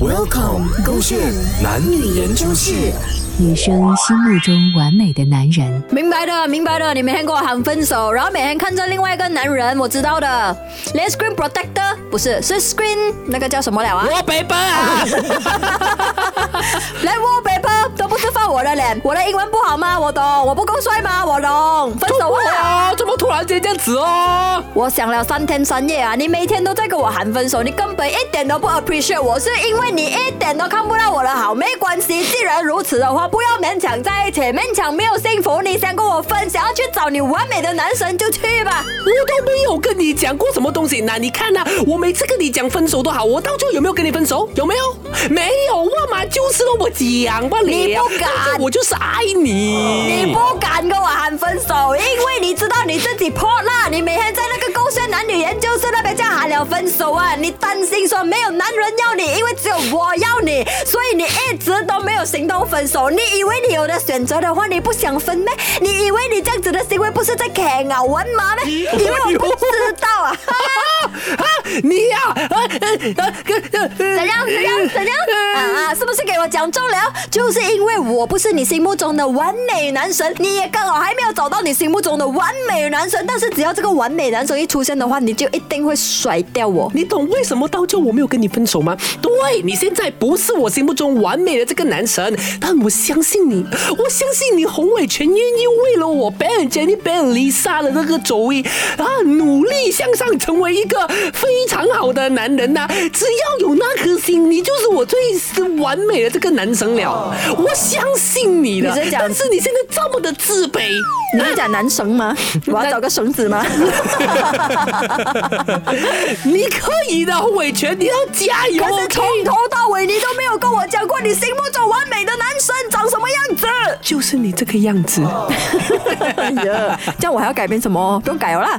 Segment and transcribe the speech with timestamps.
[0.00, 1.32] Welcome，勾线
[1.62, 2.92] 男女研究室。
[3.40, 6.92] 女生心目中完美的男人，明白的，明白的。
[6.92, 10.56] 你每天跟我喊分手，然后每天看着另外一个男人，我知道的。
[10.94, 14.08] 连 screen protector 不是，是 screen 那个叫什么了啊？
[14.10, 15.04] 我北北啊！
[17.04, 17.57] 来 wallpaper
[18.58, 19.96] 我的脸，我的英文不好吗？
[19.96, 21.24] 我懂，我不够帅吗？
[21.24, 21.96] 我懂。
[21.96, 22.92] 分手啊！
[22.98, 24.60] 怎么突然间这样子哦？
[24.74, 26.16] 我想了三天三夜啊！
[26.16, 31.54] 你每天都在跟我喊分手，你根本一点都不 appreciate 我，是因为你一点都看不到我的好。
[31.54, 33.28] 没关系，既然如此的话。
[33.28, 35.62] 不要勉强在一起，勉强没有幸福。
[35.62, 38.84] 你想跟我分，想要去找你完美的男神就去吧。
[39.06, 44.48] 我都没有跟你讲过什么东西，那你看呐，我每次跟你讲分手都好，我到最后有没有跟你分手？
[44.56, 45.28] 有没有？
[45.30, 45.52] 没
[46.48, 50.24] 有，我嘛就是我讲吧，你不敢，我就是爱你。
[50.24, 63.10] 你不敢跟我喊分手，因为你知道你自己破烂，你每天在那个勾选男女研究室那边叫喊了分手啊，你担心说没有男人要你，因为只有我要你，所以你一直都没有行动分手。
[63.10, 65.52] 你以为你有的选择的话，你不想分咩？
[65.80, 68.56] 你以为你这样子的行为不是在啃咬文吗？
[68.64, 68.74] 咩？
[68.74, 70.32] 以为我不知道啊！
[71.36, 71.44] 啊，
[71.82, 72.34] 你呀，
[73.96, 75.26] 怎样怎样怎样啊？
[75.27, 75.27] 是
[76.08, 76.96] 不是给我讲中了？
[77.30, 83.22] 就是因为我不是你心目中的完美男神，你也刚好还没有找到你心目中的完美男神。
[83.28, 86.90] 但是只要这个完美男神一出现的话，你就一定会甩掉我。
[86.94, 88.96] 你懂为什么到最后我没有跟你分手吗？
[89.20, 92.88] 对你现在不是我心目中完美的这个男神，但我。
[93.08, 93.64] 相信你，
[93.96, 98.60] 我相信你，洪伟全愿意为了我，Ben Jenny Ben Lisa 的那个周易
[98.96, 102.88] 啊，努力向上，成为一个非常好的男人呐！
[103.12, 107.34] 只要有那颗心，你就是我最是完美的这个男神了。
[107.56, 110.82] 我相信你的，但是你现在这么的自卑，
[111.34, 112.36] 你在讲男神吗？
[112.68, 113.64] 我要找个绳子吗？
[116.44, 118.84] 你可以的，洪伟全，你要加油！
[118.84, 122.74] 可是从头到尾，你都没有跟我讲过你心目中完美的男神。
[122.90, 123.66] 长什么样子？
[124.02, 125.22] 就是你这个样子。
[126.36, 128.20] 哎呀，这样我还要改变什么？
[128.20, 128.78] 不用改了啦。